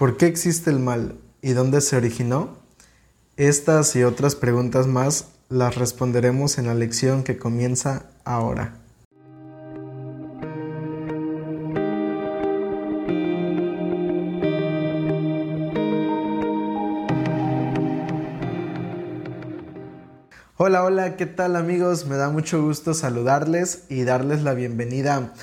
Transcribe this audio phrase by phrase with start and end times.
[0.00, 2.56] ¿Por qué existe el mal y dónde se originó?
[3.36, 8.78] Estas y otras preguntas más las responderemos en la lección que comienza ahora.
[20.56, 22.06] Hola, hola, ¿qué tal amigos?
[22.06, 25.34] Me da mucho gusto saludarles y darles la bienvenida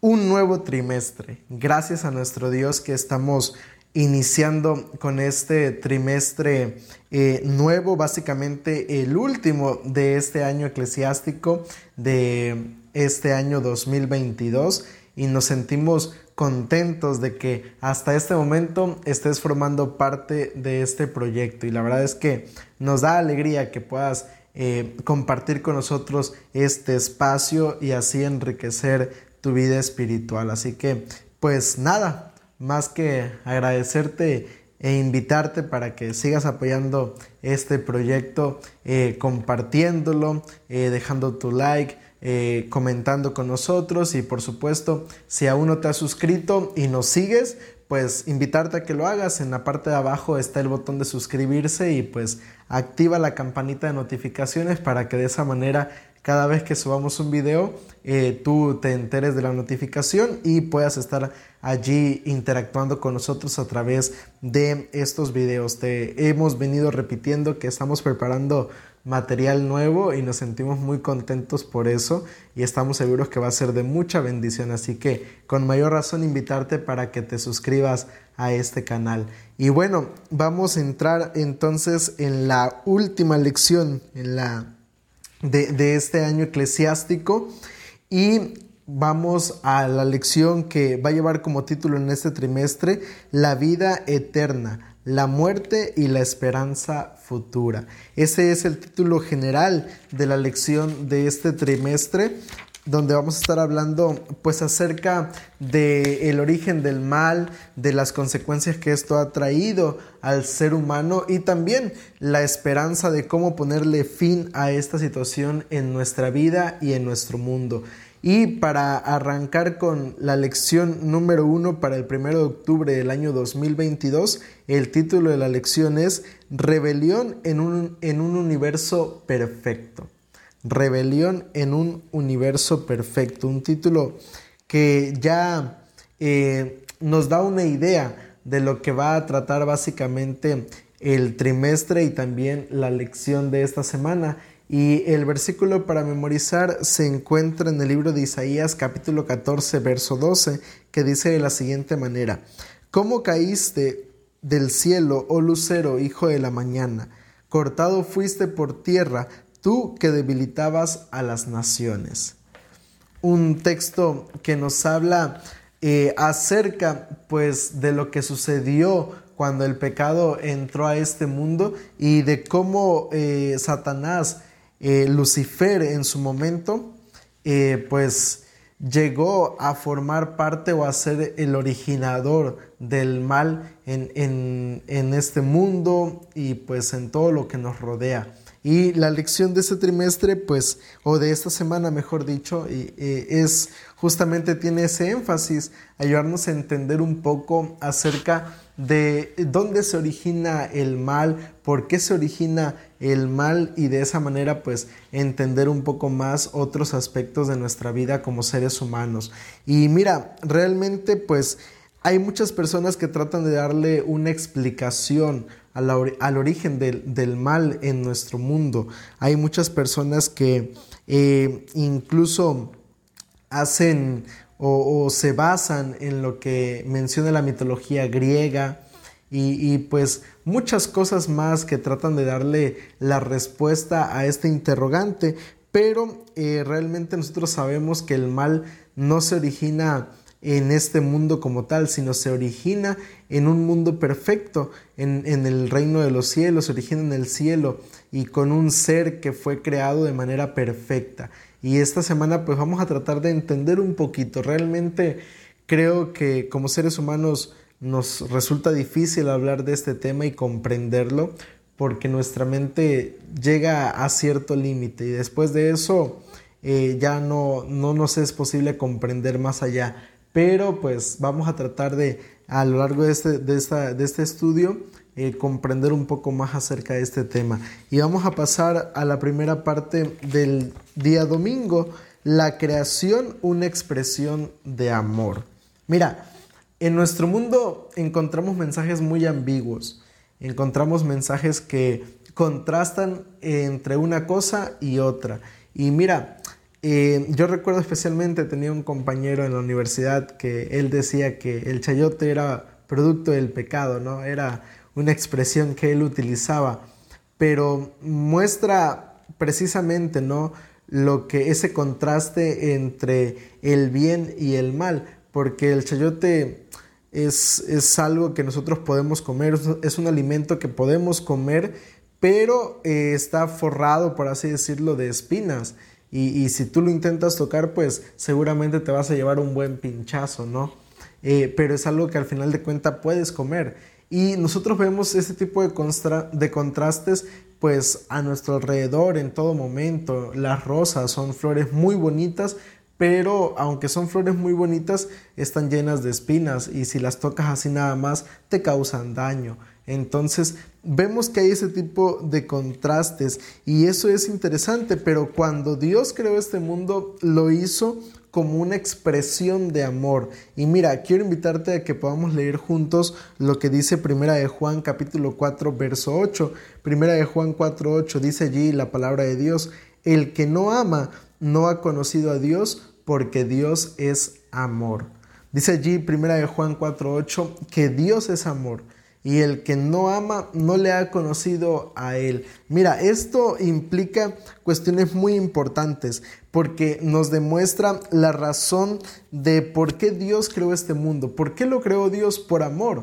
[0.00, 1.42] un nuevo trimestre.
[1.48, 3.56] Gracias a nuestro Dios que estamos
[3.96, 6.76] iniciando con este trimestre
[7.10, 11.64] eh, nuevo, básicamente el último de este año eclesiástico,
[11.96, 14.84] de este año 2022,
[15.16, 21.66] y nos sentimos contentos de que hasta este momento estés formando parte de este proyecto.
[21.66, 26.96] Y la verdad es que nos da alegría que puedas eh, compartir con nosotros este
[26.96, 30.50] espacio y así enriquecer tu vida espiritual.
[30.50, 31.06] Así que,
[31.40, 40.42] pues nada, más que agradecerte e invitarte para que sigas apoyando este proyecto, eh, compartiéndolo,
[40.68, 45.88] eh, dejando tu like, eh, comentando con nosotros y por supuesto, si aún no te
[45.88, 49.40] has suscrito y nos sigues, pues invitarte a que lo hagas.
[49.40, 53.86] En la parte de abajo está el botón de suscribirse y pues activa la campanita
[53.86, 55.90] de notificaciones para que de esa manera
[56.26, 60.96] cada vez que subamos un video eh, tú te enteres de la notificación y puedas
[60.96, 61.32] estar
[61.62, 65.78] allí interactuando con nosotros a través de estos videos.
[65.78, 68.70] Te hemos venido repitiendo que estamos preparando
[69.04, 72.24] material nuevo y nos sentimos muy contentos por eso
[72.56, 74.72] y estamos seguros que va a ser de mucha bendición.
[74.72, 79.26] Así que con mayor razón invitarte para que te suscribas a este canal.
[79.58, 84.75] Y bueno, vamos a entrar entonces en la última lección, en la
[85.50, 87.48] de, este año eclesiástico
[88.10, 88.54] y
[88.86, 94.02] vamos a la lección que va a llevar como título en este trimestre, La vida
[94.06, 97.86] eterna, la muerte y la esperanza futura.
[98.16, 102.36] Ese es el título general de la lección de este trimestre
[102.86, 108.76] donde vamos a estar hablando pues acerca de el origen del mal, de las consecuencias
[108.76, 114.50] que esto ha traído al ser humano y también la esperanza de cómo ponerle fin
[114.54, 117.82] a esta situación en nuestra vida y en nuestro mundo.
[118.22, 123.32] Y para arrancar con la lección número uno para el primero de octubre del año
[123.32, 130.08] 2022, el título de la lección es Rebelión en un, en un universo perfecto.
[130.68, 133.48] Rebelión en un universo perfecto.
[133.48, 134.18] Un título
[134.66, 135.84] que ya
[136.20, 140.66] eh, nos da una idea de lo que va a tratar básicamente
[141.00, 144.38] el trimestre y también la lección de esta semana.
[144.68, 150.16] Y el versículo para memorizar se encuentra en el libro de Isaías capítulo 14 verso
[150.16, 150.60] 12
[150.90, 152.40] que dice de la siguiente manera,
[152.96, 154.08] ¿Cómo caíste
[154.40, 157.10] del cielo, oh lucero, hijo de la mañana?
[157.50, 159.28] Cortado fuiste por tierra,
[159.66, 162.36] tú que debilitabas a las naciones.
[163.20, 165.42] Un texto que nos habla
[165.80, 172.22] eh, acerca pues de lo que sucedió cuando el pecado entró a este mundo y
[172.22, 174.42] de cómo eh, Satanás,
[174.78, 176.92] eh, Lucifer en su momento,
[177.90, 178.44] pues
[178.78, 186.28] llegó a formar parte o a ser el originador del mal en, en este mundo
[186.36, 188.32] y pues en todo lo que nos rodea.
[188.66, 194.56] Y la lección de este trimestre, pues, o de esta semana, mejor dicho, es justamente
[194.56, 201.54] tiene ese énfasis, ayudarnos a entender un poco acerca de dónde se origina el mal,
[201.62, 206.50] por qué se origina el mal y de esa manera pues entender un poco más
[206.52, 209.30] otros aspectos de nuestra vida como seres humanos.
[209.64, 211.58] Y mira, realmente pues
[212.02, 218.38] hay muchas personas que tratan de darle una explicación al, origen del, mal en nuestro
[218.38, 218.88] mundo.
[219.18, 220.72] Hay muchas personas que
[221.06, 222.72] eh, incluso
[223.50, 224.24] hacen
[224.58, 228.80] o, se basan en lo que menciona la mitología griega
[229.30, 235.36] y, pues muchas cosas más que tratan de darle la respuesta a este interrogante,
[235.72, 238.64] pero eh, realmente nosotros sabemos que el mal
[238.94, 240.08] no se origina
[240.46, 242.96] en este mundo como tal, sino se origina
[243.28, 247.80] en un mundo perfecto, en, el reino de los cielos, se origina en el cielo
[248.12, 251.30] y con un ser que fue creado de manera perfecta.
[251.62, 254.40] Y esta semana pues vamos a tratar de entender un poquito.
[254.40, 255.18] Realmente
[255.66, 261.34] creo que como seres humanos nos resulta difícil hablar de este tema y comprenderlo
[261.74, 266.22] porque nuestra mente llega a cierto límite y después de eso
[266.62, 271.96] eh, ya no, no nos es posible comprender más allá pero pues vamos a tratar
[271.96, 274.76] de, a lo largo de este, de esta, de este estudio
[275.16, 277.58] eh, comprender un poco más acerca de este tema.
[277.90, 281.88] Y vamos a pasar a la primera parte del día domingo,
[282.22, 285.44] la creación, una expresión de amor.
[285.86, 286.30] Mira,
[286.80, 290.02] en nuestro mundo encontramos mensajes muy ambiguos,
[290.38, 292.04] encontramos mensajes que
[292.34, 295.40] contrastan entre una cosa y otra.
[295.72, 296.42] Y mira,
[296.82, 302.30] yo recuerdo especialmente, tenía un compañero en la universidad que él decía que el chayote
[302.30, 304.22] era producto del pecado, ¿no?
[304.24, 304.62] Era
[304.94, 306.86] una expresión que él utilizaba,
[307.38, 310.52] pero muestra precisamente, ¿no?
[310.86, 316.66] Lo que ese contraste entre el bien y el mal, porque el chayote
[317.10, 321.74] es, es algo que nosotros podemos comer, es un alimento que podemos comer,
[322.20, 325.74] pero eh, está forrado, por así decirlo, de espinas.
[326.18, 330.46] Y, si tú lo intentas tocar, pues seguramente te vas a llevar un buen pinchazo,
[330.46, 330.72] ¿no?
[331.22, 333.76] Eh, pero es algo que al final de cuentas puedes comer.
[334.08, 335.74] Y nosotros vemos este tipo de,
[336.32, 337.26] de contrastes
[337.58, 340.32] pues a nuestro alrededor en todo momento.
[340.34, 342.56] Las rosas son flores muy bonitas,
[342.96, 347.68] pero aunque son flores muy bonitas, están llenas de espinas y si las tocas así
[347.68, 349.58] nada más te causan daño.
[349.86, 356.12] Entonces vemos que hay ese tipo de contrastes y eso es interesante, pero cuando Dios
[356.12, 358.00] creó este mundo lo hizo
[358.32, 360.28] como una expresión de amor.
[360.56, 364.82] Y mira, quiero invitarte a que podamos leer juntos lo que dice Primera de Juan
[364.82, 366.52] capítulo 4 verso 8.
[366.82, 369.70] Primera de Juan 4 8 dice allí la palabra de Dios,
[370.04, 375.06] el que no ama no ha conocido a Dios porque Dios es amor.
[375.52, 378.82] Dice allí Primera de Juan 4 8 que Dios es amor
[379.26, 382.46] y el que no ama no le ha conocido a él.
[382.68, 389.00] Mira, esto implica cuestiones muy importantes porque nos demuestra la razón
[389.32, 391.34] de por qué Dios creó este mundo.
[391.34, 392.38] ¿Por qué lo creó Dios?
[392.38, 393.02] Por amor.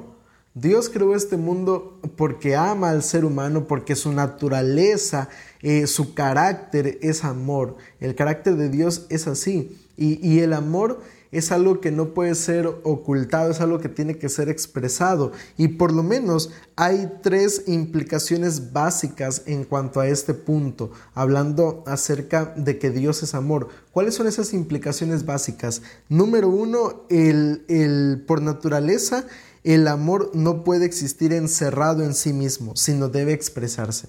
[0.53, 5.27] Dios creó este mundo porque ama al ser humano, porque su naturaleza,
[5.61, 7.75] eh, su carácter es amor.
[7.99, 9.77] El carácter de Dios es así.
[9.97, 11.01] Y, y el amor
[11.33, 15.31] es algo que no puede ser ocultado, es algo que tiene que ser expresado.
[15.57, 22.53] Y por lo menos hay tres implicaciones básicas en cuanto a este punto, hablando acerca
[22.55, 23.69] de que Dios es amor.
[23.91, 25.81] ¿Cuáles son esas implicaciones básicas?
[26.09, 29.25] Número uno, el, el por naturaleza,
[29.63, 34.07] el amor no puede existir encerrado en sí mismo, sino debe expresarse.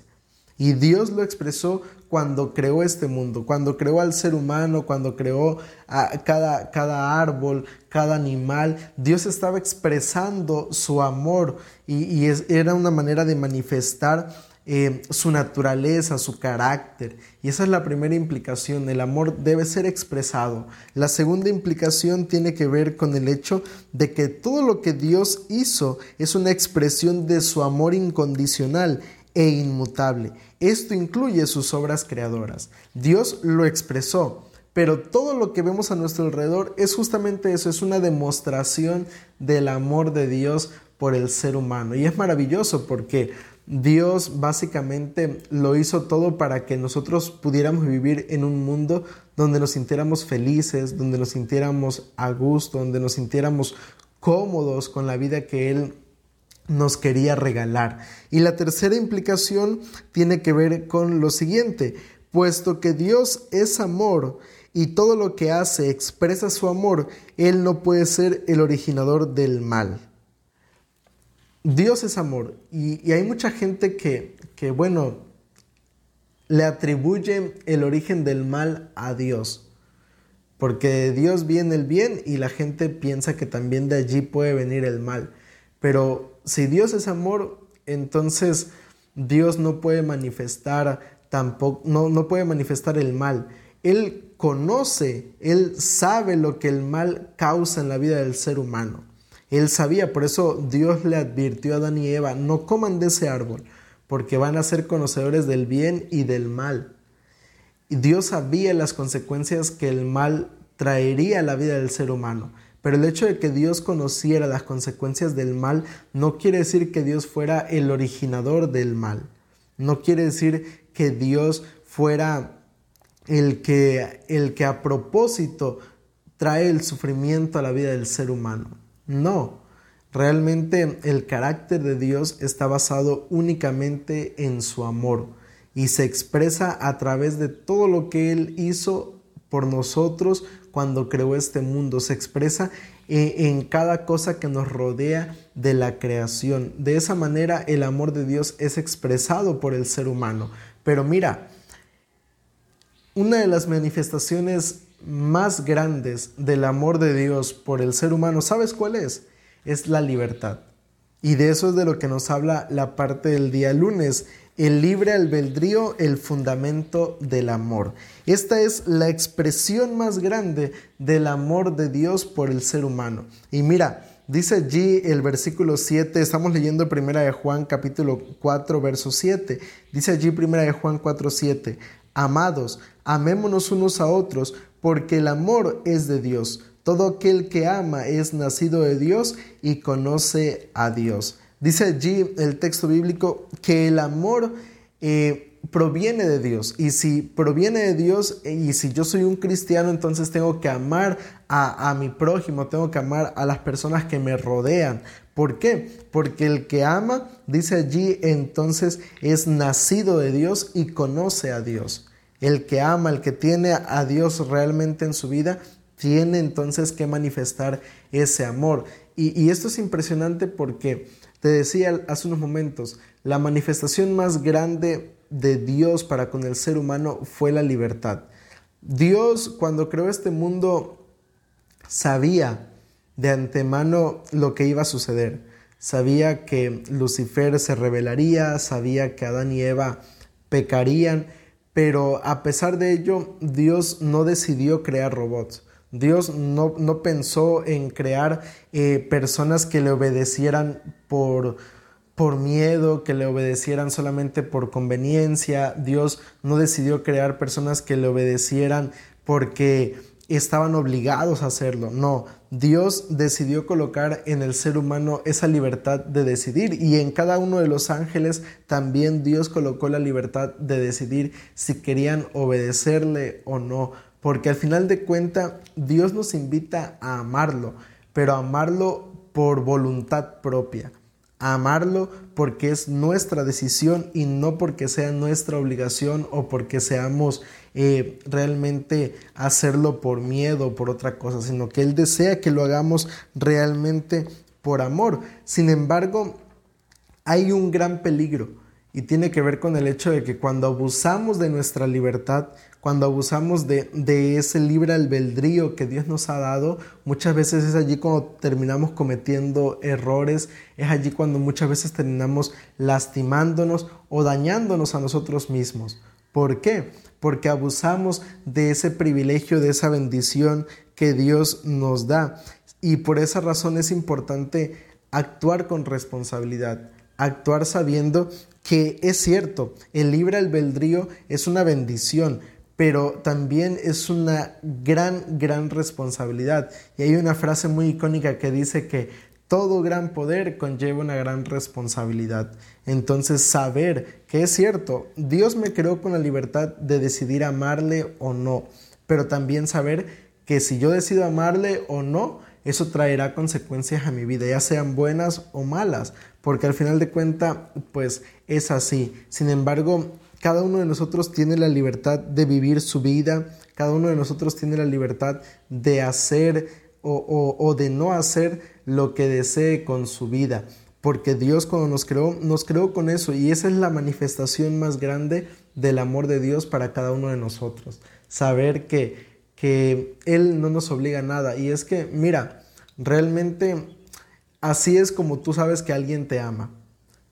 [0.57, 5.59] Y Dios lo expresó cuando creó este mundo, cuando creó al ser humano, cuando creó
[5.89, 8.93] a cada, cada árbol, cada animal.
[8.97, 11.57] Dios estaba expresando su amor
[11.89, 14.33] y, era una manera de manifestar
[14.65, 17.17] eh, su naturaleza, su carácter.
[17.43, 20.69] Y esa es la primera implicación, el amor debe ser expresado.
[20.95, 25.47] La segunda implicación tiene que ver con el hecho de que todo lo que Dios
[25.49, 29.01] hizo es una expresión de su amor incondicional
[29.35, 30.33] e inmutable.
[30.61, 32.71] Esto incluye sus obras creadoras.
[32.95, 37.83] Dios lo expresó, pero todo lo que vemos a nuestro alrededor es justamente eso, es
[37.83, 39.07] una demostración
[39.39, 41.95] del amor de Dios por el ser humano.
[41.95, 43.33] Y es maravilloso porque
[43.67, 49.05] Dios básicamente lo hizo todo para que nosotros pudiéramos vivir en un mundo
[49.37, 53.75] donde nos sintiéramos felices, donde nos sintiéramos a gusto, donde nos sintiéramos
[54.21, 55.95] cómodos con la vida que Él
[56.69, 58.01] nos quería regalar.
[58.31, 59.81] Y la tercera implicación
[60.13, 61.97] tiene que ver con lo siguiente,
[62.31, 64.39] puesto que Dios es amor
[64.73, 69.61] y todo lo que hace expresa su amor, Él no puede ser el originador del
[69.61, 70.01] mal.
[71.63, 75.19] Dios es amor y, hay mucha gente que, que, bueno,
[76.49, 79.71] le atribuye el origen del mal a Dios.
[80.59, 84.55] Porque de Dios viene el bien y la gente piensa que también de allí puede
[84.55, 85.33] venir el mal.
[85.85, 88.69] Pero si Dios es amor, entonces
[89.15, 93.49] Dios no puede manifestar tampoco, no, no puede manifestar el mal.
[93.83, 99.05] Él conoce, Él sabe lo que el mal causa en la vida del ser humano.
[99.51, 103.29] Él sabía, por eso Dios le advirtió a Adán y Eva, no coman de ese
[103.29, 103.65] árbol,
[104.07, 106.97] porque van a ser conocedores del bien y del mal.
[107.91, 112.53] Y Dios sabía las consecuencias que el mal traería a la vida del ser humano.
[112.85, 117.03] Pero el hecho de que Dios conociera las consecuencias del mal no quiere decir que
[117.03, 119.31] Dios fuera el originador del mal.
[119.79, 122.63] No quiere decir que Dios fuera
[123.27, 125.79] el que, el que a propósito
[126.37, 128.77] trae el sufrimiento a la vida del ser humano.
[129.07, 129.63] No,
[130.13, 135.29] realmente el carácter de Dios está basado únicamente en su amor
[135.75, 141.37] y se expresa a través de todo lo que Él hizo por nosotros cuando creó
[141.37, 142.73] este mundo, se expresa
[143.09, 146.75] eh, en cada cosa que nos rodea de la creación.
[146.77, 150.51] De esa manera el amor de Dios es expresado por el ser humano.
[150.83, 151.49] Pero mira,
[153.15, 158.75] una de las manifestaciones más grandes del amor de Dios por el ser humano, ¿sabes
[158.75, 159.23] cuál es?
[159.65, 160.59] Es la libertad.
[161.23, 164.81] Y de eso es de lo que nos habla la parte del día lunes, el
[164.81, 167.93] libre albedrío, el fundamento del amor.
[168.25, 173.25] Esta es la expresión más grande del amor de Dios por el ser humano.
[173.51, 179.11] Y mira, dice allí el versículo 7, estamos leyendo primera de Juan capítulo 4 verso
[179.11, 179.59] 7.
[179.93, 181.79] Dice allí primera de Juan 4 7,
[182.15, 186.65] amados, amémonos unos a otros, porque el amor es de Dios.
[186.85, 191.39] Todo aquel que ama es nacido de Dios y conoce a Dios.
[191.65, 194.53] Dice allí el texto bíblico que el amor
[195.01, 196.75] eh, proviene de Dios.
[196.77, 201.17] Y si proviene de Dios y si yo soy un cristiano, entonces tengo que amar
[201.49, 205.05] a, a mi prójimo, tengo que amar a las personas que me rodean.
[205.33, 205.91] ¿Por qué?
[206.11, 212.11] Porque el que ama, dice allí, entonces es nacido de Dios y conoce a Dios.
[212.43, 215.61] El que ama, el que tiene a Dios realmente en su vida,
[215.97, 217.81] tiene entonces que manifestar
[218.13, 218.85] ese amor.
[219.17, 221.09] Y, y esto es impresionante porque
[221.45, 226.79] te decía hace unos momentos, la manifestación más grande de Dios para con el ser
[226.79, 228.23] humano fue la libertad.
[228.81, 231.07] Dios cuando creó este mundo
[231.87, 232.73] sabía
[233.17, 235.43] de antemano lo que iba a suceder.
[235.79, 240.01] Sabía que Lucifer se rebelaría, sabía que Adán y Eva
[240.49, 241.27] pecarían,
[241.75, 245.63] pero a pesar de ello Dios no decidió crear robots.
[245.95, 251.57] Dios no, no pensó en crear eh, personas que le obedecieran por,
[252.17, 255.73] por miedo, que le obedecieran solamente por conveniencia.
[255.75, 258.91] Dios no decidió crear personas que le obedecieran
[259.23, 259.97] porque
[260.27, 261.91] estaban obligados a hacerlo.
[261.93, 267.39] No, Dios decidió colocar en el ser humano esa libertad de decidir y en cada
[267.39, 273.61] uno de los ángeles también Dios colocó la libertad de decidir si querían obedecerle o
[273.61, 273.93] no
[274.25, 277.75] porque al final de cuentas Dios nos invita a amarlo,
[278.15, 280.93] pero a amarlo por voluntad propia,
[281.39, 287.43] a amarlo porque es nuestra decisión y no porque sea nuestra obligación o porque seamos
[287.75, 292.65] eh, realmente hacerlo por miedo o por otra cosa, sino que Él desea que lo
[292.65, 294.27] hagamos realmente
[294.63, 295.21] por amor.
[295.45, 296.37] Sin embargo,
[297.27, 298.49] hay un gran peligro
[298.95, 302.51] y tiene que ver con el hecho de que cuando abusamos de nuestra libertad,
[302.85, 306.77] cuando abusamos de, ese libre albedrío que Dios nos ha dado,
[307.07, 313.87] muchas veces es allí cuando terminamos cometiendo errores, es allí cuando muchas veces terminamos lastimándonos
[314.11, 315.99] o dañándonos a nosotros mismos.
[316.31, 316.91] ¿Por qué?
[317.21, 322.45] Porque abusamos de ese privilegio, de esa bendición que Dios nos da.
[322.83, 324.77] Y por esa razón es importante
[325.11, 328.29] actuar con responsabilidad, actuar sabiendo
[328.65, 332.41] que es cierto, el libre albedrío es una bendición,
[332.77, 336.71] pero también es una gran, gran responsabilidad.
[336.99, 339.11] Y hay una frase muy icónica que dice que
[339.49, 342.53] todo gran poder conlleva una gran responsabilidad.
[342.87, 348.33] Entonces, saber que es cierto, Dios me creó con la libertad de decidir amarle o
[348.33, 348.65] no,
[349.07, 350.07] pero también saber
[350.45, 354.97] que si yo decido amarle o no, eso traerá consecuencias a mi vida, ya sean
[354.97, 357.59] buenas o malas, porque al final de cuentas,
[357.93, 359.13] pues es así.
[359.29, 364.09] Sin embargo, cada uno de nosotros tiene la libertad de vivir su vida, cada uno
[364.09, 366.69] de nosotros tiene la libertad de hacer
[367.01, 370.67] o, de no hacer lo que desee con su vida.
[371.01, 375.01] Porque Dios cuando nos creó, nos creó con eso y esa es la manifestación más
[375.01, 378.03] grande del amor de Dios para cada uno de nosotros.
[378.29, 381.57] Saber que, que Él no nos obliga a nada.
[381.57, 382.65] Y es que, mira,
[382.99, 383.97] realmente
[384.61, 386.71] así es como tú sabes que alguien te ama.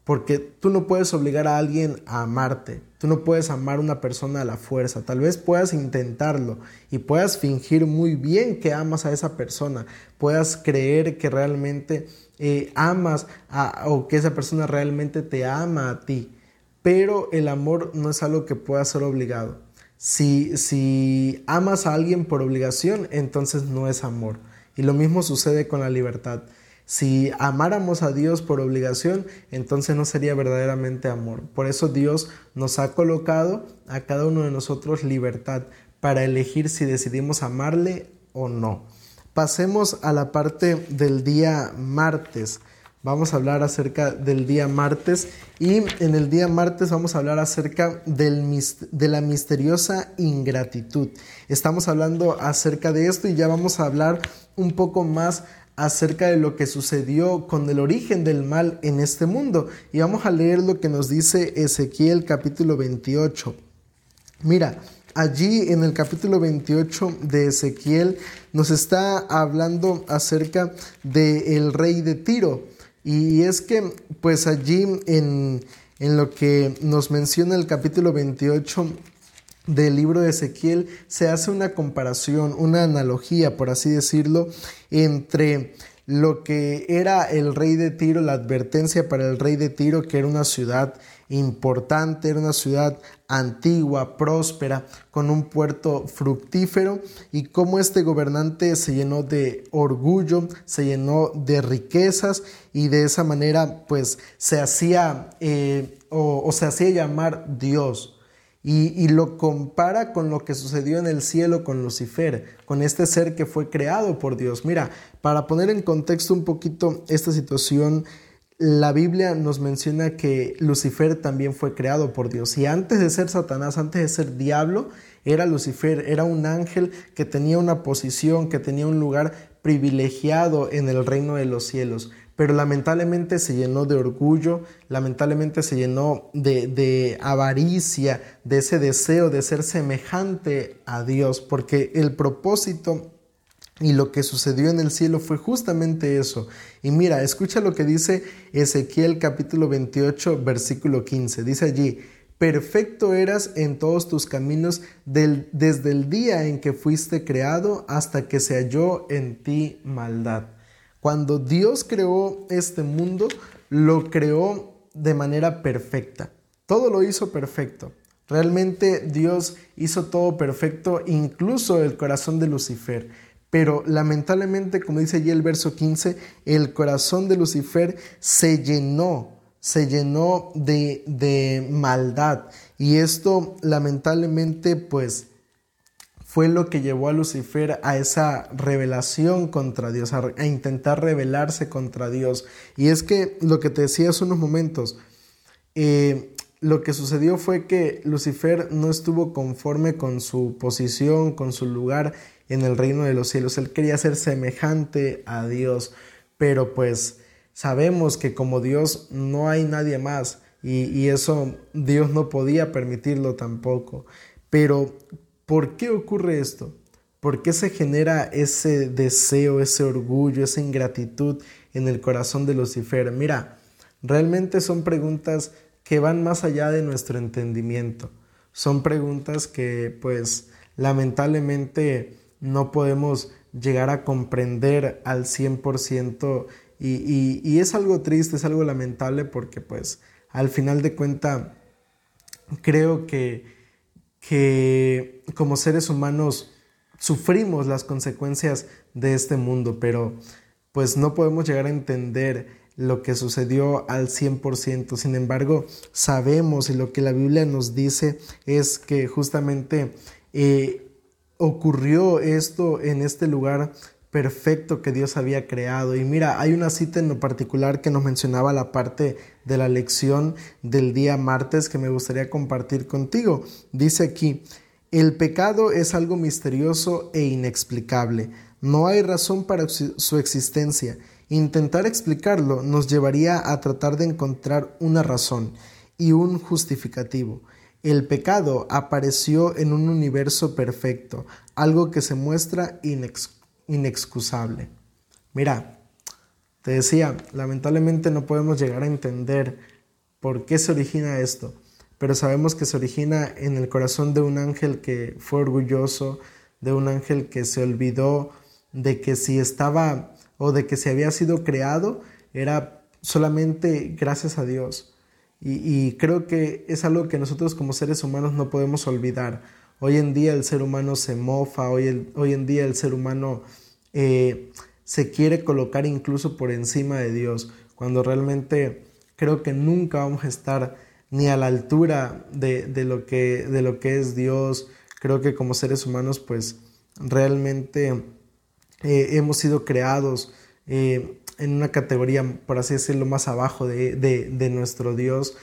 [0.04, 2.80] Porque tú no puedes obligar a alguien a amarte.
[3.02, 5.02] Tú no puedes amar a una persona a la fuerza.
[5.02, 9.86] Tal vez puedas intentarlo y puedas fingir muy bien que amas a esa persona.
[10.18, 12.06] Puedas creer que realmente
[12.38, 13.26] eh, amas
[13.86, 16.30] o que esa persona realmente te ama a ti.
[16.80, 19.58] Pero el amor no es algo que pueda ser obligado.
[19.96, 24.38] Si, si amas a alguien por obligación, entonces no es amor.
[24.76, 26.44] Y lo mismo sucede con la libertad.
[26.92, 31.40] Si amáramos a Dios por obligación, entonces no sería verdaderamente amor.
[31.54, 35.62] Por eso Dios nos ha colocado a cada uno de nosotros libertad
[36.00, 38.84] para elegir si decidimos amarle o no.
[39.32, 42.60] Pasemos a la parte del día martes.
[43.02, 47.38] Vamos a hablar acerca del día martes y en el día martes vamos a hablar
[47.38, 48.44] acerca del,
[48.90, 51.08] de la misteriosa ingratitud.
[51.48, 54.20] Estamos hablando acerca de esto y ya vamos a hablar
[54.56, 55.44] un poco más
[55.82, 59.66] acerca de lo que sucedió con el origen del mal en este mundo.
[59.92, 63.52] Y vamos a leer lo que nos dice Ezequiel capítulo 28.
[64.44, 64.78] Mira,
[65.12, 68.18] allí en el capítulo 28 de Ezequiel
[68.52, 70.72] nos está hablando acerca
[71.02, 72.62] del rey de Tiro.
[73.02, 73.82] Y es que
[74.20, 75.64] pues allí en,
[75.98, 78.86] en lo que nos menciona el capítulo 28
[79.66, 84.48] del libro de Ezequiel se hace una comparación, una analogía, por así decirlo,
[84.90, 90.02] entre lo que era el rey de Tiro, la advertencia para el rey de Tiro,
[90.02, 90.94] que era una ciudad
[91.28, 97.00] importante, era una ciudad antigua, próspera, con un puerto fructífero,
[97.30, 102.42] y cómo este gobernante se llenó de orgullo, se llenó de riquezas,
[102.72, 108.18] y de esa manera pues se hacía eh, o se hacía llamar Dios
[108.64, 113.34] y, lo compara con lo que sucedió en el cielo con Lucifer, con este ser
[113.34, 114.64] que fue creado por Dios.
[114.64, 114.90] Mira,
[115.20, 118.04] para poner en contexto un poquito esta situación,
[118.58, 122.56] la Biblia nos menciona que Lucifer también fue creado por Dios.
[122.56, 124.90] Y antes de ser Satanás, antes de ser diablo,
[125.24, 130.88] era Lucifer, era un ángel que tenía una posición, que tenía un lugar privilegiado en
[130.88, 132.12] el reino de los cielos
[132.42, 139.42] pero lamentablemente se llenó de orgullo, lamentablemente se llenó de, avaricia, de ese deseo de
[139.42, 143.12] ser semejante a Dios, porque el propósito
[143.78, 146.48] y lo que sucedió en el cielo fue justamente eso.
[146.82, 151.44] Y mira, escucha lo que dice Ezequiel capítulo 28, versículo 15.
[151.44, 152.00] Dice allí,
[152.38, 158.40] perfecto eras en todos tus caminos desde el día en que fuiste creado hasta que
[158.40, 160.51] se halló en ti maldad.
[161.02, 163.26] Cuando Dios creó este mundo,
[163.70, 166.30] lo creó de manera perfecta.
[166.64, 167.90] Todo lo hizo perfecto.
[168.28, 173.08] Realmente Dios hizo todo perfecto, incluso el corazón de Lucifer.
[173.50, 179.88] Pero lamentablemente, como dice allí el verso 15, el corazón de Lucifer se llenó, se
[179.88, 182.44] llenó de, de maldad.
[182.78, 185.31] Y esto lamentablemente pues
[186.32, 192.08] fue lo que llevó a Lucifer a esa revelación contra Dios, a, intentar rebelarse contra
[192.08, 192.46] Dios.
[192.74, 194.96] Y es que lo que te decía hace unos momentos,
[195.74, 201.66] eh, lo que sucedió fue que Lucifer no estuvo conforme con su posición, con su
[201.66, 202.14] lugar
[202.48, 203.58] en el reino de los cielos.
[203.58, 205.92] Él quería ser semejante a Dios,
[206.38, 207.18] pero pues
[207.52, 213.34] sabemos que como Dios no hay nadie más y, y eso Dios no podía permitirlo
[213.34, 214.06] tampoco.
[214.48, 214.96] Pero
[215.52, 216.74] ¿Por qué ocurre esto?
[217.20, 221.42] ¿Por qué se genera ese deseo, ese orgullo, esa ingratitud
[221.74, 223.12] en el corazón de Lucifer?
[223.12, 223.58] Mira,
[224.02, 225.52] realmente son preguntas
[225.84, 228.10] que van más allá de nuestro entendimiento.
[228.52, 236.46] Son preguntas que pues lamentablemente no podemos llegar a comprender al 100%
[236.78, 241.58] y, y, y es algo triste, es algo lamentable porque pues al final de cuenta
[242.62, 243.61] creo que
[244.26, 246.52] que como seres humanos
[246.98, 250.14] sufrimos las consecuencias de este mundo, pero
[250.70, 254.96] pues no podemos llegar a entender lo que sucedió al 100%.
[254.96, 259.92] Sin embargo, sabemos y lo que la Biblia nos dice es que justamente
[260.32, 260.88] eh,
[261.36, 263.72] ocurrió esto en este lugar
[264.12, 265.96] perfecto que Dios había creado.
[265.96, 269.68] Y mira, hay una cita en lo particular que nos mencionaba la parte de la
[269.68, 273.42] lección del día martes que me gustaría compartir contigo.
[273.72, 274.42] Dice aquí,
[274.90, 278.30] el pecado es algo misterioso e inexplicable.
[278.60, 280.98] No hay razón para su existencia.
[281.30, 285.54] Intentar explicarlo nos llevaría a tratar de encontrar una razón
[285.96, 287.40] y un justificativo.
[287.82, 294.68] El pecado apareció en un universo perfecto, algo que se muestra inexplicable inexcusable.
[295.32, 295.78] Mira,
[296.62, 299.58] te decía, lamentablemente no podemos llegar a entender
[300.20, 301.54] por qué se origina esto,
[301.98, 306.20] pero sabemos que se origina en el corazón de un ángel que fue orgulloso,
[306.60, 308.30] de un ángel que se olvidó
[308.72, 314.44] de que si estaba o de que si había sido creado era solamente gracias a
[314.44, 314.94] Dios.
[315.44, 319.42] Y, creo que es algo que nosotros como seres humanos no podemos olvidar.
[319.84, 323.42] Hoy en día el ser humano se mofa, hoy, en día el ser humano
[323.92, 324.52] eh,
[324.84, 328.84] se quiere colocar incluso por encima de Dios, cuando realmente
[329.16, 330.76] creo que nunca vamos a estar
[331.10, 333.44] ni a la altura de, lo, que,
[333.82, 334.68] es Dios.
[335.00, 336.60] Creo que como seres humanos pues
[337.00, 338.04] realmente
[338.84, 340.32] eh, hemos sido creados
[340.68, 345.36] eh, en una categoría, por así decirlo, más abajo de, nuestro Dios.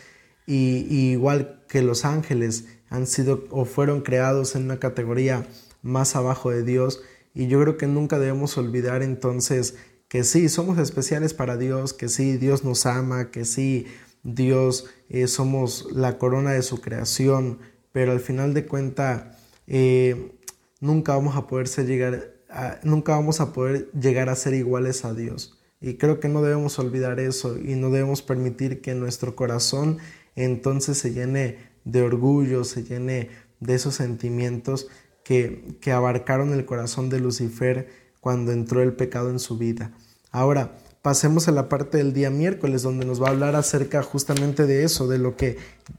[0.47, 5.47] Y, igual que los ángeles han sido o fueron creados en una categoría
[5.81, 7.01] más abajo de Dios.
[7.33, 9.75] Y yo creo que nunca debemos olvidar entonces
[10.07, 13.85] que sí, somos especiales para Dios, que sí, Dios nos ama, que sí,
[14.23, 17.59] Dios eh, somos la corona de su creación,
[17.91, 20.31] pero al final de cuenta eh,
[20.79, 22.39] nunca vamos a poder llegar
[22.83, 25.59] nunca vamos a poder llegar a ser iguales a Dios.
[25.81, 29.99] Y creo que no debemos olvidar eso y no debemos permitir que nuestro corazón
[30.35, 31.57] entonces se llene
[31.91, 34.87] de orgullo, se llene de esos sentimientos
[35.23, 39.91] que, que abarcaron el corazón de Lucifer cuando entró el pecado en su vida.
[40.31, 44.65] Ahora, pasemos a la parte del día miércoles, donde nos va a hablar acerca justamente
[44.65, 45.57] de eso, de lo que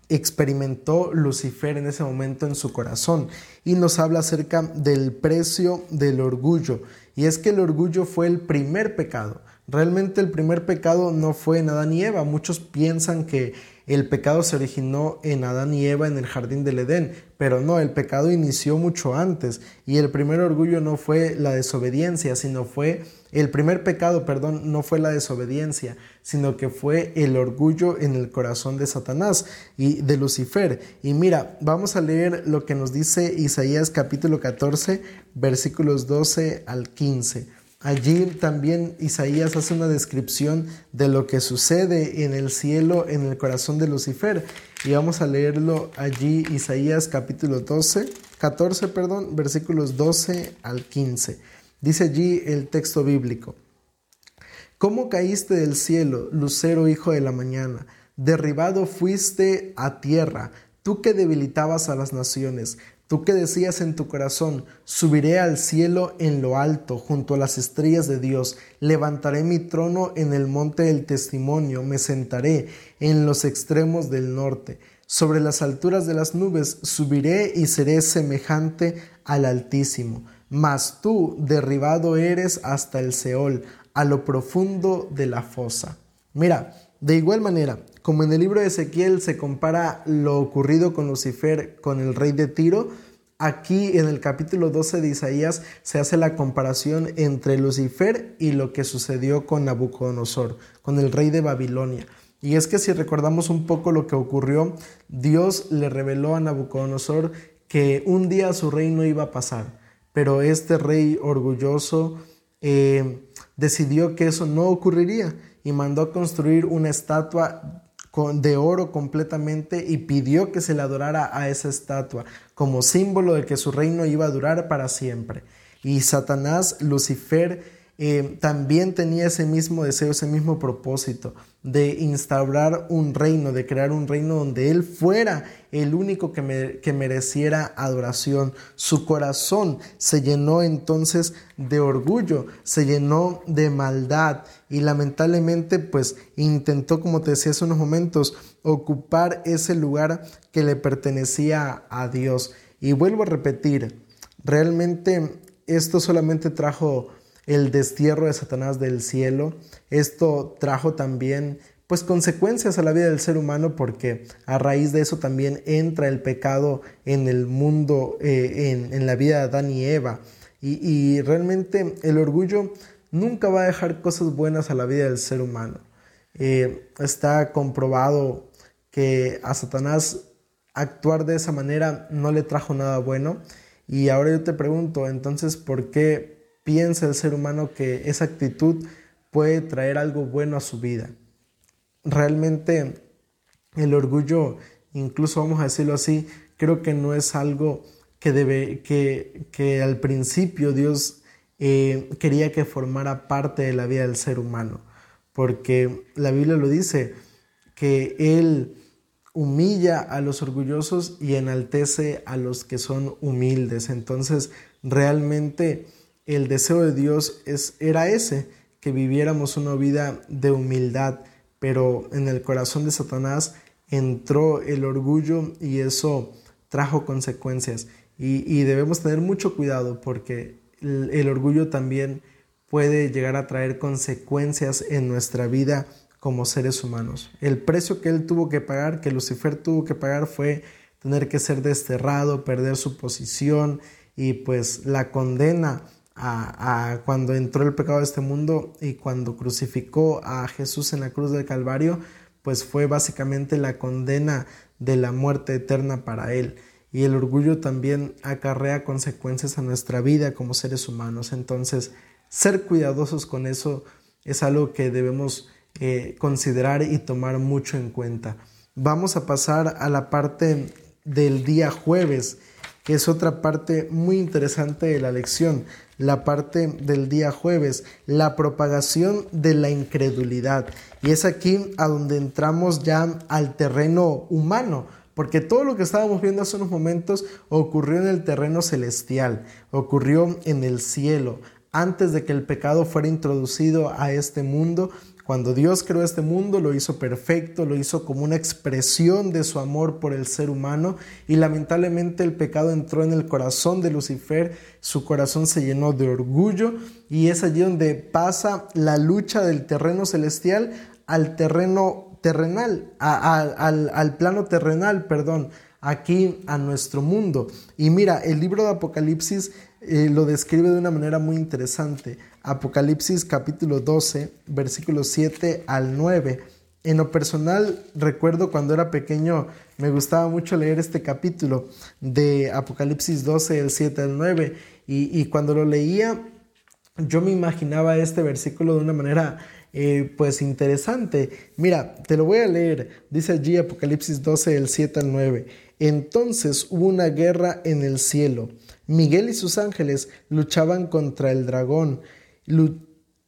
[0.09, 3.29] experimentó Lucifer en ese momento en su corazón.
[3.65, 6.83] Y nos habla acerca del precio del orgullo.
[7.17, 9.43] Y es que el orgullo fue el primer pecado.
[9.67, 12.25] Realmente el primer pecado no fue en Adán y Eva.
[12.25, 13.55] Muchos piensan que
[13.95, 17.81] el pecado se originó en Adán y Eva en el jardín del Edén, pero no,
[17.81, 23.03] el pecado inició mucho antes y el primer orgullo no fue la desobediencia, sino fue
[23.33, 28.31] el primer pecado, perdón, no fue la desobediencia, sino que fue el orgullo en el
[28.31, 30.81] corazón de Satanás y de Lucifer.
[31.03, 35.03] Y mira, vamos a leer lo que nos dice Isaías capítulo 14,
[35.35, 37.60] versículos 12 al 15.
[37.83, 43.39] Allí también Isaías hace una descripción de lo que sucede en el cielo, en el
[43.39, 44.45] corazón de Lucifer.
[44.85, 51.41] Y vamos a leerlo allí, Isaías capítulo 12, 14, perdón, versículos 12 al 15.
[51.81, 53.55] Dice allí el texto bíblico.
[54.77, 57.87] ¿Cómo caíste del cielo, lucero hijo de la mañana?
[58.15, 62.77] Derribado fuiste a tierra, tú que debilitabas a las naciones.
[63.11, 67.59] Tú que decías en tu corazón, subiré al cielo en lo alto, junto a las
[67.59, 72.69] estrellas de Dios, levantaré mi trono en el monte del testimonio, me sentaré
[73.01, 74.79] en los extremos del norte.
[75.07, 80.25] Sobre las alturas de las nubes subiré y seré semejante al Altísimo.
[80.49, 85.99] Mas tú derribado eres hasta el Seol, a lo profundo de la fosa.
[86.33, 91.07] Mira, de igual manera, como en el libro de Ezequiel se compara lo ocurrido con
[91.07, 92.89] Lucifer con el rey de Tiro,
[93.39, 98.73] aquí en el capítulo 12 de Isaías se hace la comparación entre Lucifer y lo
[98.73, 102.07] que sucedió con Nabucodonosor, con el rey de Babilonia.
[102.43, 104.75] Y es que si recordamos un poco lo que ocurrió,
[105.09, 107.33] Dios le reveló a Nabucodonosor
[107.69, 109.79] que un día su reino iba a pasar,
[110.13, 112.19] pero este rey orgulloso
[112.63, 115.35] eh, decidió que eso no ocurriría
[115.65, 117.85] y mandó a construir una estatua
[118.35, 123.47] de oro completamente y pidió que se le adorara a esa estatua como símbolo de
[123.47, 125.45] que su reino iba a durar para siempre.
[125.83, 127.63] Y Satanás, Lucifer,
[128.03, 133.93] eh, también tenía ese mismo deseo, ese mismo propósito de instaurar un reino, de crear
[133.93, 138.55] un reino donde Él fuera el único que, que mereciera adoración.
[138.75, 147.01] Su corazón se llenó entonces de orgullo, se llenó de maldad y lamentablemente pues intentó,
[147.01, 152.55] como te decía hace unos momentos, ocupar ese lugar que le pertenecía a Dios.
[152.81, 154.01] Y vuelvo a repetir,
[154.45, 157.09] realmente esto solamente trajo
[157.47, 159.55] el destierro de Satanás del cielo.
[159.91, 165.01] Esto trajo también pues consecuencias a la vida del ser humano porque a raíz de
[165.01, 169.85] eso también entra el pecado en el mundo, eh, en, la vida de Adán y
[169.85, 170.21] Eva.
[170.63, 172.75] Y, realmente el orgullo
[173.11, 175.81] nunca va a dejar cosas buenas a la vida del ser humano.
[176.35, 178.51] Eh, está comprobado
[178.91, 180.21] que a Satanás
[180.75, 183.43] actuar de esa manera no le trajo nada bueno.
[183.87, 188.87] Y ahora yo te pregunto, entonces, ¿por qué piensa el ser humano que esa actitud
[189.31, 191.11] puede traer algo bueno a su vida.
[192.05, 192.95] Realmente
[193.77, 194.59] el orgullo,
[194.93, 197.85] incluso vamos a decirlo así, creo que no es algo
[198.19, 201.20] que, debe, que, que al principio Dios
[201.61, 204.81] eh, quería que formara parte de la vida del ser humano,
[205.33, 207.15] porque la Biblia lo dice,
[207.75, 208.77] que Él
[209.33, 213.89] humilla a los orgullosos y enaltece a los que son humildes.
[213.89, 214.51] Entonces,
[214.83, 215.87] realmente
[216.27, 218.49] el deseo de Dios es, era ese,
[218.81, 221.21] que viviéramos una vida de humildad,
[221.59, 223.55] pero en el corazón de Satanás
[223.89, 226.33] entró el orgullo y eso
[226.69, 227.89] trajo consecuencias.
[228.23, 232.23] Y, debemos tener mucho cuidado porque el, orgullo también
[232.69, 235.87] puede llegar a traer consecuencias en nuestra vida
[236.19, 237.31] como seres humanos.
[237.41, 240.63] El precio que él tuvo que pagar, que Lucifer tuvo que pagar, fue
[241.01, 243.81] tener que ser desterrado, perder su posición
[244.17, 250.21] y pues la condena a, cuando entró el pecado de este mundo y cuando crucificó
[250.23, 252.01] a Jesús en la cruz del Calvario,
[252.43, 254.47] pues fue básicamente la condena
[254.79, 256.57] de la muerte eterna para él.
[256.93, 261.33] Y el orgullo también acarrea consecuencias a nuestra vida como seres humanos.
[261.33, 261.93] Entonces,
[262.29, 263.85] ser cuidadosos con eso
[264.25, 265.49] es algo que debemos
[265.79, 268.37] eh, considerar y tomar mucho en cuenta.
[268.75, 270.73] Vamos a pasar a la parte
[271.05, 272.39] del día jueves,
[272.85, 275.65] que es otra parte muy interesante de la lección,
[275.97, 280.67] la parte del día jueves, la propagación de la incredulidad.
[281.03, 286.23] Y es aquí a donde entramos ya al terreno humano, porque todo lo que estábamos
[286.23, 291.41] viendo hace unos momentos ocurrió en el terreno celestial, ocurrió en el cielo,
[291.73, 294.91] antes de que el pecado fuera introducido a este mundo.
[295.25, 299.61] Cuando Dios creó este mundo lo hizo perfecto, lo hizo como una expresión de su
[299.61, 300.97] amor por el ser humano
[301.29, 306.09] y lamentablemente el pecado entró en el corazón de Lucifer, su corazón se llenó de
[306.09, 306.75] orgullo
[307.09, 310.73] y es allí donde pasa la lucha del terreno celestial
[311.07, 317.49] al terreno terrenal, al, al plano terrenal, perdón, aquí a nuestro mundo.
[317.77, 322.19] Y mira, el libro de Apocalipsis eh, lo describe de una manera muy interesante.
[322.43, 326.41] Apocalipsis capítulo 12, versículos 7 al 9.
[326.83, 331.69] En lo personal, recuerdo cuando era pequeño, me gustaba mucho leer este capítulo
[332.01, 334.57] de Apocalipsis 12, el 7 al 9.
[334.87, 336.27] Y, y cuando lo leía,
[336.97, 339.39] yo me imaginaba este versículo de una manera
[339.73, 341.31] eh, pues interesante.
[341.57, 343.05] Mira, te lo voy a leer.
[343.11, 345.47] Dice allí Apocalipsis 12, el 7 al 9.
[345.79, 348.49] Entonces hubo una guerra en el cielo.
[348.87, 352.01] Miguel y sus ángeles luchaban contra el dragón.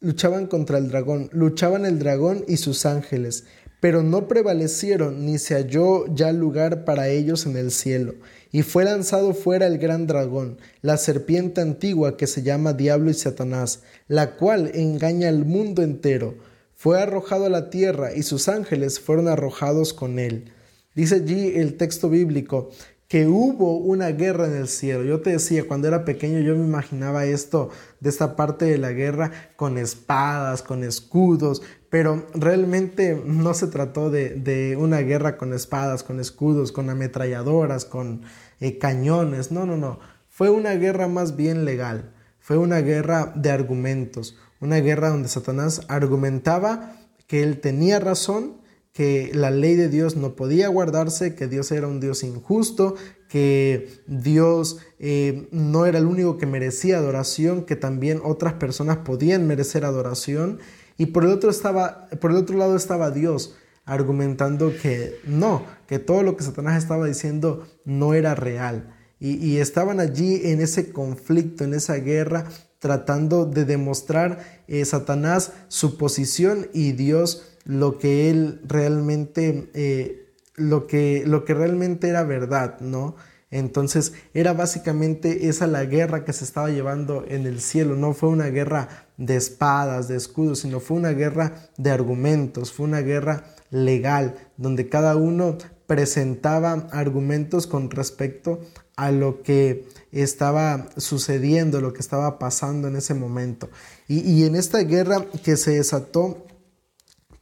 [0.00, 1.30] luchaban contra el dragón.
[1.32, 3.44] Luchaban el dragón y sus ángeles.
[3.80, 8.14] Pero no prevalecieron ni se halló ya lugar para ellos en el cielo.
[8.52, 13.14] Y fue lanzado fuera el gran dragón, la serpiente antigua que se llama Diablo y
[13.14, 16.36] Satanás, la cual engaña al mundo entero.
[16.76, 20.52] Fue arrojado a la tierra y sus ángeles fueron arrojados con él.
[20.94, 22.70] Dice allí el texto bíblico
[23.12, 25.04] que hubo una guerra en el cielo.
[25.04, 27.68] Yo te decía, cuando era pequeño yo me imaginaba esto,
[28.00, 34.08] de esta parte de la guerra, con espadas, con escudos, pero realmente no se trató
[34.08, 38.22] de, una guerra con espadas, con escudos, con ametralladoras, con
[38.60, 40.00] eh, cañones, no, no, no.
[40.30, 45.82] Fue una guerra más bien legal, fue una guerra de argumentos, una guerra donde Satanás
[45.88, 46.96] argumentaba
[47.26, 48.61] que él tenía razón
[48.92, 52.94] que la ley de Dios no podía guardarse, que Dios era un Dios injusto,
[53.28, 59.46] que Dios eh, no era el único que merecía adoración, que también otras personas podían
[59.46, 60.58] merecer adoración.
[60.98, 65.98] Y por el otro, estaba, por el otro lado estaba Dios argumentando que no, que
[65.98, 68.94] todo lo que Satanás estaba diciendo no era real.
[69.24, 72.48] Y, estaban allí en ese conflicto, en esa guerra,
[72.80, 80.86] tratando de demostrar eh, Satanás su posición y Dios lo que él realmente, eh, lo,
[80.86, 83.16] que, lo que realmente era verdad, ¿no?
[83.52, 87.96] Entonces era básicamente esa la guerra que se estaba llevando en el cielo.
[87.96, 92.86] No fue una guerra de espadas, de escudos, sino fue una guerra de argumentos, fue
[92.86, 98.60] una guerra legal, donde cada uno presentaba argumentos con respecto
[98.96, 103.68] a lo que estaba sucediendo, lo que estaba pasando en ese momento.
[104.08, 106.46] Y, y en esta guerra que se desató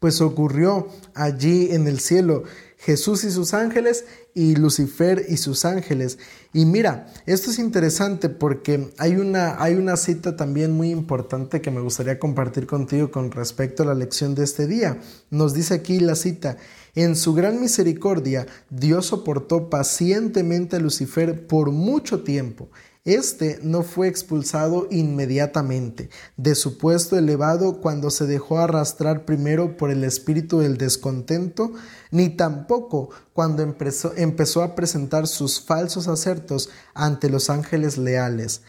[0.00, 2.42] pues ocurrió allí en el cielo
[2.78, 6.18] Jesús y sus ángeles y Lucifer y sus ángeles.
[6.54, 11.70] Y mira, esto es interesante porque hay una, hay una cita también muy importante que
[11.70, 14.98] me gustaría compartir contigo con respecto a la lección de este día.
[15.28, 16.56] Nos dice aquí la cita,
[16.94, 22.70] en su gran misericordia Dios soportó pacientemente a Lucifer por mucho tiempo
[23.06, 29.90] este no fue expulsado inmediatamente de su puesto elevado cuando se dejó arrastrar primero por
[29.90, 31.72] el espíritu del descontento,
[32.10, 38.60] ni tampoco cuando empezó, a presentar sus falsos acertos ante los ángeles leales.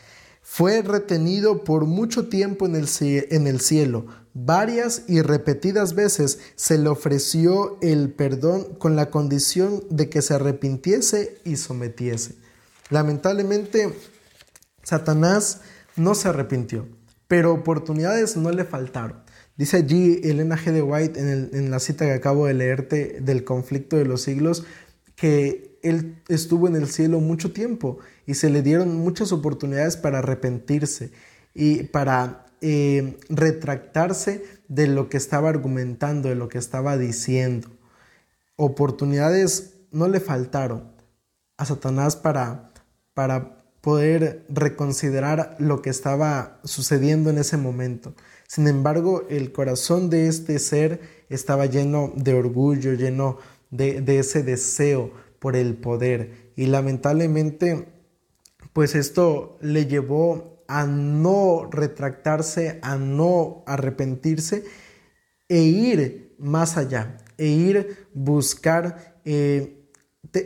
[0.42, 4.06] Fue retenido por mucho tiempo en el, en el cielo.
[4.34, 10.36] Varias y repetidas veces se le ofreció el perdón con la condición de que se
[10.36, 12.36] arrepintiese y sometiese.
[12.90, 13.94] Lamentablemente,
[14.84, 15.62] Satanás
[15.96, 16.88] no se arrepintió,
[17.28, 19.22] pero oportunidades no le faltaron.
[19.58, 20.72] Dice allí Elena G.
[20.72, 24.66] de White en, la cita que acabo de leerte del conflicto de los siglos
[25.16, 30.20] que él estuvo en el cielo mucho tiempo y se le dieron muchas oportunidades para
[30.20, 31.12] arrepentirse
[31.54, 37.70] y para eh, retractarse de lo que estaba argumentando, de lo que estaba diciendo.
[38.56, 40.92] Oportunidades no le faltaron
[41.58, 42.72] a Satanás para,
[43.14, 48.14] para poder reconsiderar lo que estaba sucediendo en ese momento.
[48.48, 53.38] Sin embargo, el corazón de este ser estaba lleno de orgullo, lleno
[53.72, 56.52] de, ese deseo por el poder.
[56.56, 57.88] Y lamentablemente,
[58.74, 64.64] pues esto le llevó a no retractarse, a no arrepentirse
[65.50, 69.88] e ir más allá, e ir buscar eh,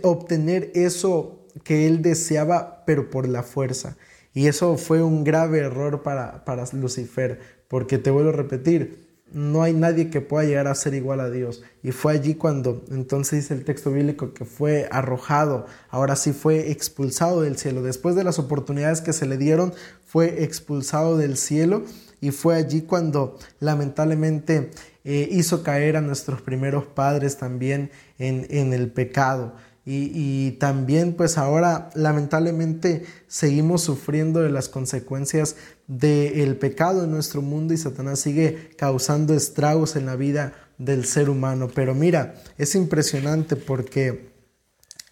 [0.03, 3.97] obtener eso que él deseaba, pero por la fuerza.
[4.33, 9.63] Y eso fue un grave error para, para Lucifer, porque te vuelvo a repetir, no
[9.63, 11.63] hay nadie que pueda llegar a ser igual a Dios.
[11.83, 16.71] Y fue allí cuando entonces dice el texto bíblico que fue arrojado, ahora sí fue
[16.71, 17.81] expulsado del cielo.
[17.81, 19.73] Después de las oportunidades que se le dieron,
[20.05, 21.83] fue expulsado del cielo
[22.21, 24.71] y fue allí cuando lamentablemente
[25.03, 29.53] eh, hizo caer a nuestros primeros padres también en, en el pecado.
[29.87, 37.71] Y, también pues ahora lamentablemente seguimos sufriendo de las consecuencias del pecado en nuestro mundo
[37.71, 41.69] y Satanás sigue causando estragos en la vida del ser humano.
[41.73, 44.31] Pero mira, es impresionante porque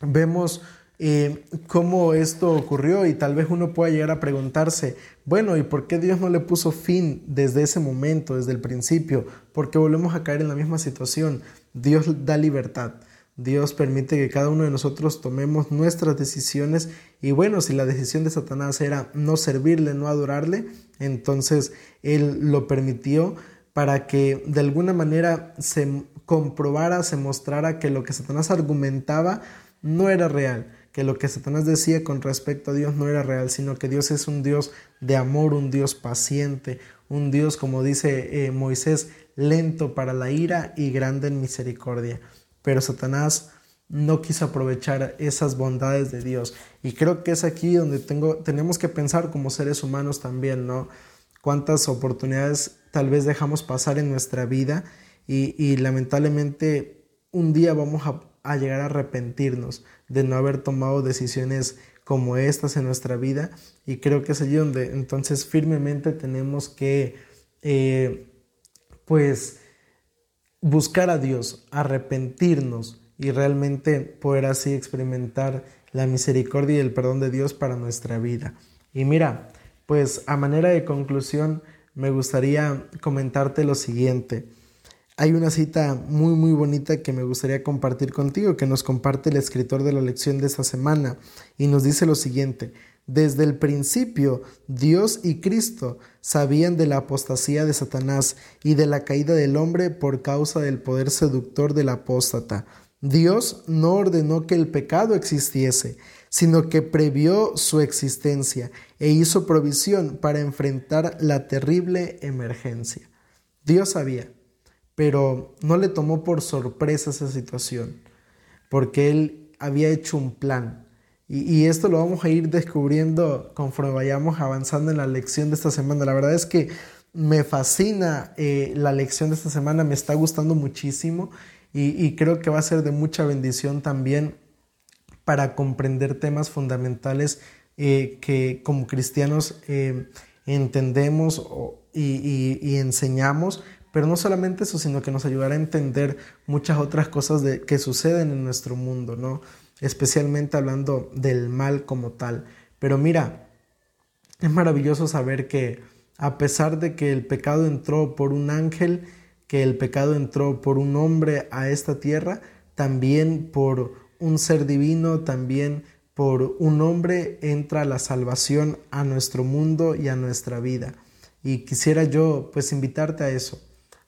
[0.01, 0.63] vemos
[0.97, 5.85] eh, cómo esto ocurrió y tal vez uno pueda llegar a preguntarse, bueno, ¿y por
[5.85, 9.25] qué Dios no le puso fin desde ese momento, desde el principio?
[9.51, 11.41] Porque volvemos a caer en la misma situación.
[11.73, 12.93] Dios da libertad.
[13.35, 18.23] Dios permite que cada uno de nosotros tomemos nuestras decisiones y bueno, si la decisión
[18.23, 20.67] de Satanás era no servirle, no adorarle,
[20.99, 23.35] entonces Él lo permitió
[23.73, 29.41] para que de alguna manera se comprobara, se mostrara que lo que Satanás argumentaba
[29.81, 33.49] no era real, que lo que Satanás decía con respecto a Dios no era real,
[33.49, 38.45] sino que Dios es un Dios de amor, un Dios paciente, un Dios, como dice
[38.45, 42.21] eh, Moisés, lento para la ira y grande en misericordia
[42.63, 43.51] pero Satanás
[43.89, 46.55] no quiso aprovechar esas bondades de Dios.
[46.81, 50.89] Y creo que es aquí donde tengo, tenemos que pensar como seres humanos también, ¿no?
[51.41, 54.83] Cuántas oportunidades tal vez dejamos pasar en nuestra vida
[55.27, 58.03] y, lamentablemente un día vamos
[58.43, 63.51] a, llegar a arrepentirnos de no haber tomado decisiones como estas en nuestra vida.
[63.85, 67.15] Y creo que es allí donde entonces firmemente tenemos que,
[67.61, 68.27] eh,
[69.05, 69.59] pues,
[70.63, 77.29] buscar a Dios, arrepentirnos y realmente poder así experimentar la misericordia y el perdón de
[77.29, 78.53] Dios para nuestra vida.
[78.93, 79.49] Y mira,
[79.85, 81.61] pues a manera de conclusión
[81.95, 84.47] me gustaría comentarte lo siguiente.
[85.17, 89.35] Hay una cita muy muy bonita que me gustaría compartir contigo, que nos comparte el
[89.35, 91.17] escritor de la lección de esta semana
[91.57, 92.73] y nos dice lo siguiente,
[93.05, 99.03] desde el principio, Dios y Cristo sabían de la apostasía de Satanás y de la
[99.03, 102.65] caída del hombre por causa del poder seductor del apóstata.
[103.01, 105.97] Dios no ordenó que el pecado existiese,
[106.29, 113.09] sino que previó su existencia e hizo provisión para enfrentar la terrible emergencia.
[113.65, 114.31] Dios sabía,
[114.95, 118.01] pero no le tomó por sorpresa esa situación,
[118.69, 120.82] porque Él había hecho un plan
[121.35, 125.71] y, esto lo vamos a ir descubriendo conforme vayamos avanzando en la lección de esta
[125.71, 126.05] semana.
[126.05, 126.69] La verdad es que
[127.11, 131.31] me fascina eh, la lección de esta semana, me está gustando muchísimo
[131.73, 134.35] y, creo que va a ser de mucha bendición también
[135.25, 137.41] para comprender temas fundamentales
[137.77, 140.07] eh, que como cristianos eh,
[140.45, 141.47] entendemos
[141.93, 147.41] y, enseñamos, pero no solamente eso, sino que nos ayudará a entender muchas otras cosas
[147.41, 149.41] de, que suceden en nuestro mundo, ¿no?
[149.83, 152.45] Especialmente hablando del mal como tal.
[152.79, 153.49] Pero mira,
[154.39, 155.81] es maravilloso saber que
[156.17, 159.07] a pesar de que el pecado entró por un ángel,
[159.47, 162.41] que el pecado entró por un hombre a esta tierra,
[162.75, 169.95] también por un ser divino, también por un hombre entra la salvación a nuestro mundo
[169.95, 170.93] y a nuestra vida.
[171.43, 173.61] Y quisiera yo pues invitarte a eso,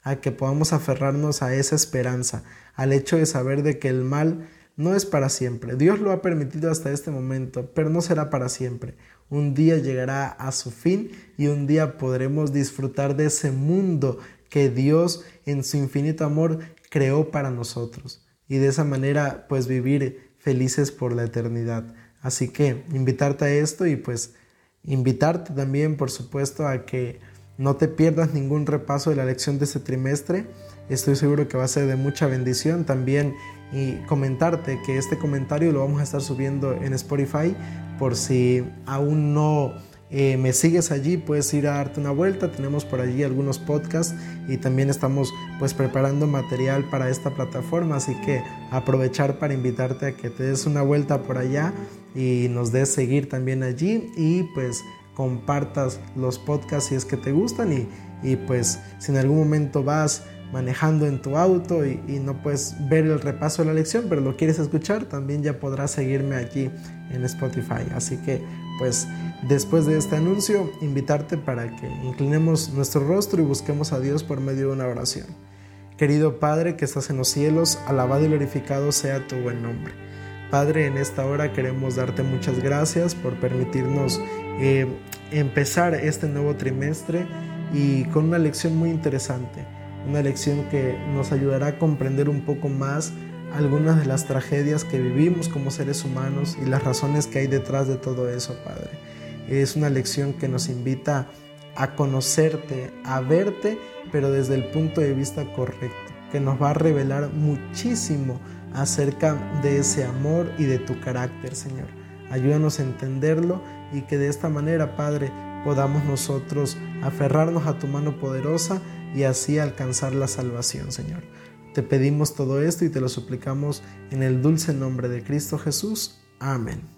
[0.04, 2.44] a que podamos aferrarnos a esa esperanza,
[2.76, 5.76] al hecho de saber de que el mal no es para siempre.
[5.76, 8.96] Dios lo ha permitido hasta este momento, pero no será para siempre.
[9.30, 14.70] Un día llegará a su fin y un día podremos disfrutar de ese mundo que
[14.70, 16.60] Dios en su infinito amor
[16.90, 18.26] creó para nosotros.
[18.48, 21.96] Y de esa manera pues vivir felices por la eternidad.
[22.22, 24.36] Así que invitarte a esto y pues
[24.84, 27.20] invitarte también por supuesto a que
[27.58, 30.46] no te pierdas ningún repaso de la lección de este trimestre.
[30.90, 32.86] Estoy seguro que va a ser de mucha bendición.
[32.86, 33.34] También
[33.72, 37.56] y comentarte que este comentario lo vamos a estar subiendo en Spotify
[37.98, 39.74] por si aún no
[40.12, 42.52] eh, me sigues allí puedes ir a darte una vuelta.
[42.52, 44.16] Tenemos por allí algunos podcasts
[44.48, 47.96] y también estamos pues preparando material para esta plataforma.
[47.96, 51.74] Así que aprovechar para invitarte a que te des una vuelta por allá
[52.14, 54.84] y nos des seguir también allí y pues
[55.16, 57.88] compartas los podcasts si es que te gustan y,
[58.22, 63.06] y pues si en algún momento vas manejando en tu auto y, no puedes ver
[63.06, 66.70] el repaso de la lección, pero lo quieres escuchar, también ya podrás seguirme aquí
[67.12, 67.84] en Spotify.
[67.94, 68.42] Así que
[68.78, 69.08] pues
[69.48, 74.42] después de este anuncio, invitarte para que inclinemos nuestro rostro y busquemos a Dios por
[74.42, 75.28] medio de una oración.
[75.98, 79.94] Querido Padre que estás en los cielos, alabado y glorificado sea tu buen nombre.
[80.52, 84.22] Padre, en esta hora queremos darte muchas gracias por permitirnos
[84.60, 84.88] eh,
[85.32, 87.26] empezar este nuevo trimestre
[87.74, 89.66] y con una lección muy interesante,
[90.08, 93.14] una lección que nos ayudará a comprender un poco más
[93.54, 97.88] algunas de las tragedias que vivimos como seres humanos y las razones que hay detrás
[97.88, 98.90] de todo eso, Padre.
[99.48, 101.28] Es una lección que nos invita
[101.76, 103.78] a conocerte, a verte,
[104.12, 108.40] pero desde el punto de vista correcto, que nos va a revelar muchísimo
[108.74, 111.88] acerca de ese amor y de tu carácter, Señor.
[112.32, 113.62] Ayúdanos a entenderlo
[113.94, 115.32] y que de esta manera, Padre,
[115.64, 118.82] podamos nosotros aferrarnos a tu mano poderosa
[119.16, 121.24] y así alcanzar la salvación, Señor.
[121.74, 126.20] Te pedimos todo esto y te lo suplicamos en el dulce nombre de Cristo Jesús.
[126.40, 126.95] Amén.